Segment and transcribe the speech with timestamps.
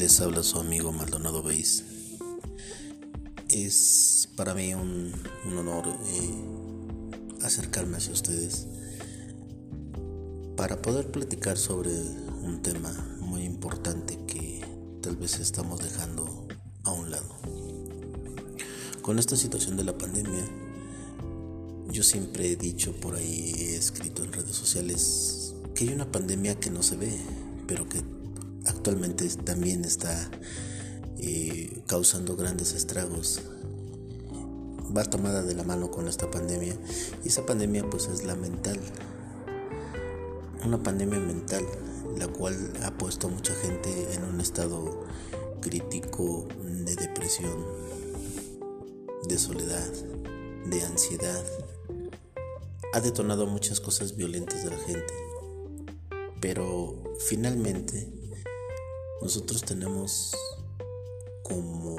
[0.00, 1.84] Les habla su amigo Maldonado Beis.
[3.50, 5.12] Es para mí un,
[5.44, 8.66] honor eh, acercarme hacia ustedes
[10.56, 12.90] para poder platicar sobre un tema
[13.20, 14.64] muy importante que
[15.02, 16.48] tal vez estamos dejando
[16.84, 17.36] a un lado.
[19.02, 20.46] Con esta situación de la pandemia,
[21.90, 26.58] yo siempre he dicho por ahí, he escrito en redes sociales, que hay una pandemia
[26.58, 27.20] que no se ve,
[27.66, 28.02] pero que
[28.66, 30.30] actualmente también está
[31.18, 33.42] eh, causando grandes estragos.
[34.96, 36.74] Va tomada de la mano con esta pandemia
[37.24, 38.78] y esa pandemia pues es la mental.
[40.64, 41.64] Una pandemia mental,
[42.18, 45.04] la cual ha puesto a mucha gente en un estado
[45.60, 47.64] crítico de depresión,
[49.28, 49.92] de soledad,
[50.66, 51.44] de ansiedad.
[52.92, 55.14] Ha detonado muchas cosas violentas de la gente.
[56.40, 58.19] Pero finalmente
[59.22, 60.32] nosotros tenemos
[61.42, 61.96] como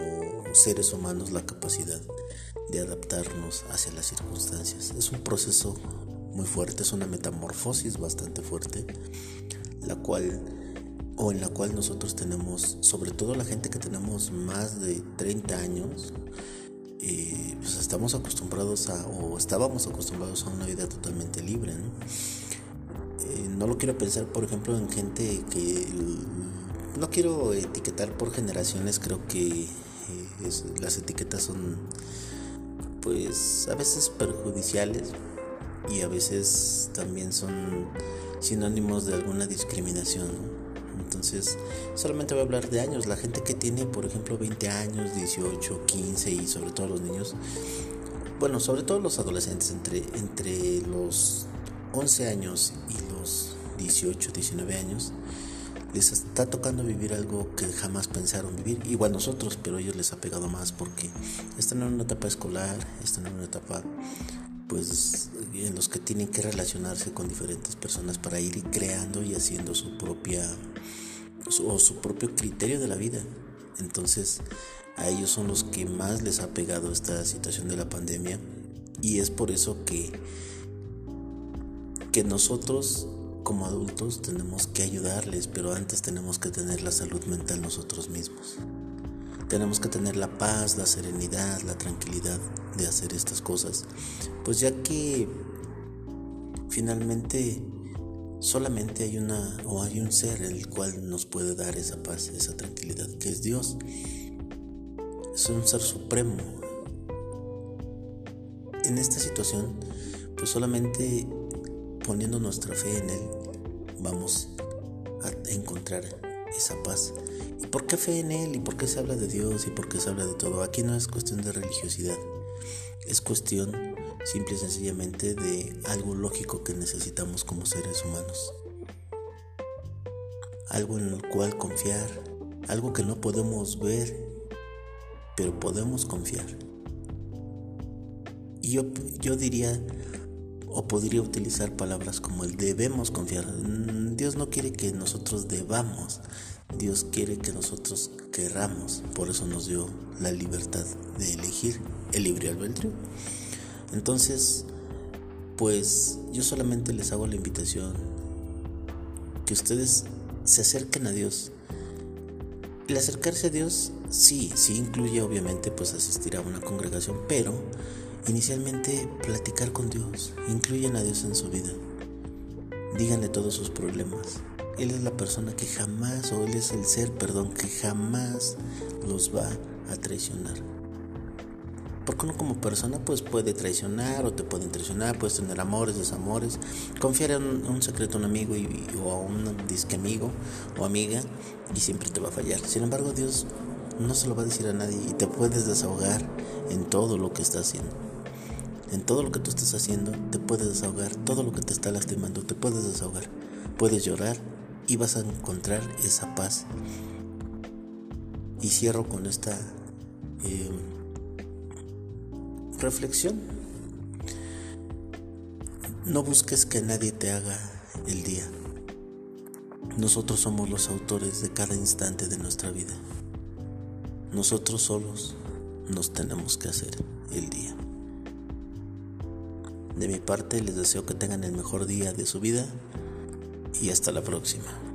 [0.53, 2.01] seres humanos la capacidad
[2.69, 4.93] de adaptarnos hacia las circunstancias.
[4.97, 5.75] Es un proceso
[6.33, 8.85] muy fuerte, es una metamorfosis bastante fuerte,
[9.85, 10.41] la cual
[11.17, 15.57] o en la cual nosotros tenemos, sobre todo la gente que tenemos más de 30
[15.57, 16.13] años,
[16.99, 21.73] eh, pues estamos acostumbrados a, o estábamos acostumbrados a una vida totalmente libre.
[21.75, 21.91] ¿no?
[23.25, 25.87] Eh, no lo quiero pensar, por ejemplo, en gente que
[27.01, 29.67] no quiero etiquetar por generaciones, creo que eh,
[30.79, 31.77] las etiquetas son
[33.01, 35.09] pues a veces perjudiciales
[35.89, 37.87] y a veces también son
[38.39, 40.29] sinónimos de alguna discriminación.
[41.03, 41.57] Entonces,
[41.95, 43.07] solamente voy a hablar de años.
[43.07, 47.33] La gente que tiene, por ejemplo, 20 años, 18, 15 y sobre todo los niños,
[48.39, 51.47] bueno, sobre todo los adolescentes entre, entre los
[51.93, 55.13] 11 años y los 18, 19 años,
[55.93, 58.81] les está tocando vivir algo que jamás pensaron vivir.
[58.89, 61.09] Igual nosotros, pero a ellos les ha pegado más porque
[61.57, 63.83] están en una etapa escolar, están en una etapa
[64.67, 69.75] pues en los que tienen que relacionarse con diferentes personas para ir creando y haciendo
[69.75, 70.49] su propia
[71.65, 73.21] o su propio criterio de la vida.
[73.79, 74.39] Entonces,
[74.95, 78.39] a ellos son los que más les ha pegado esta situación de la pandemia
[79.01, 80.11] y es por eso que
[82.11, 83.07] que nosotros
[83.43, 88.57] como adultos tenemos que ayudarles, pero antes tenemos que tener la salud mental nosotros mismos.
[89.49, 92.39] Tenemos que tener la paz, la serenidad, la tranquilidad
[92.77, 93.85] de hacer estas cosas,
[94.45, 95.27] pues ya que
[96.69, 97.61] finalmente
[98.39, 102.55] solamente hay una o hay un ser el cual nos puede dar esa paz, esa
[102.55, 103.77] tranquilidad, que es Dios.
[105.33, 106.37] Es un ser supremo.
[108.83, 109.75] En esta situación,
[110.37, 111.27] pues solamente
[112.05, 113.21] poniendo nuestra fe en Él,
[113.99, 114.49] vamos
[115.23, 116.03] a encontrar
[116.55, 117.13] esa paz.
[117.61, 118.55] ¿Y por qué fe en Él?
[118.55, 119.67] ¿Y por qué se habla de Dios?
[119.67, 120.63] ¿Y por qué se habla de todo?
[120.63, 122.17] Aquí no es cuestión de religiosidad,
[123.05, 123.71] es cuestión
[124.23, 128.53] simple y sencillamente de algo lógico que necesitamos como seres humanos.
[130.69, 132.09] Algo en el cual confiar,
[132.67, 134.15] algo que no podemos ver,
[135.35, 136.45] pero podemos confiar.
[138.61, 138.83] Y yo,
[139.19, 139.81] yo diría
[140.73, 143.45] o podría utilizar palabras como el debemos confiar.
[143.45, 146.21] Mm, Dios no quiere que nosotros debamos,
[146.77, 149.03] Dios quiere que nosotros querramos.
[149.13, 149.87] Por eso nos dio
[150.19, 150.85] la libertad
[151.17, 151.79] de elegir
[152.13, 152.91] el libre albedrío.
[153.93, 154.65] Entonces,
[155.57, 157.93] pues yo solamente les hago la invitación
[159.45, 160.05] que ustedes
[160.43, 161.51] se acerquen a Dios.
[162.87, 167.53] El acercarse a Dios sí, sí incluye obviamente pues asistir a una congregación, pero
[168.27, 170.33] Inicialmente, platicar con Dios.
[170.47, 171.71] Incluyan a Dios en su vida.
[172.97, 174.41] Díganle todos sus problemas.
[174.77, 178.57] Él es la persona que jamás, o Él es el ser, perdón, que jamás
[179.07, 179.49] los va
[179.91, 180.53] a traicionar.
[182.05, 186.59] Porque uno como persona pues puede traicionar o te pueden traicionar, puedes tener amores, desamores,
[186.99, 190.31] confiar en un, secreto a un amigo y, o a un disque amigo
[190.79, 191.21] o amiga
[191.75, 192.59] y siempre te va a fallar.
[192.59, 193.45] Sin embargo Dios
[193.99, 196.27] no se lo va a decir a nadie y te puedes desahogar
[196.69, 198.10] en todo lo que está haciendo.
[198.91, 201.91] En todo lo que tú estás haciendo te puedes desahogar, todo lo que te está
[201.91, 203.23] lastimando te puedes desahogar.
[203.77, 204.37] Puedes llorar
[204.87, 206.65] y vas a encontrar esa paz.
[208.61, 209.57] Y cierro con esta
[210.43, 210.77] em,
[212.79, 213.39] reflexión.
[216.05, 217.57] No busques que nadie te haga
[218.07, 218.43] el día.
[219.97, 222.93] Nosotros somos los autores de cada instante de nuestra vida.
[224.33, 225.35] Nosotros solos
[225.89, 226.97] nos tenemos que hacer
[227.33, 227.75] el día.
[230.01, 232.65] De mi parte les deseo que tengan el mejor día de su vida
[233.79, 234.90] y hasta la próxima.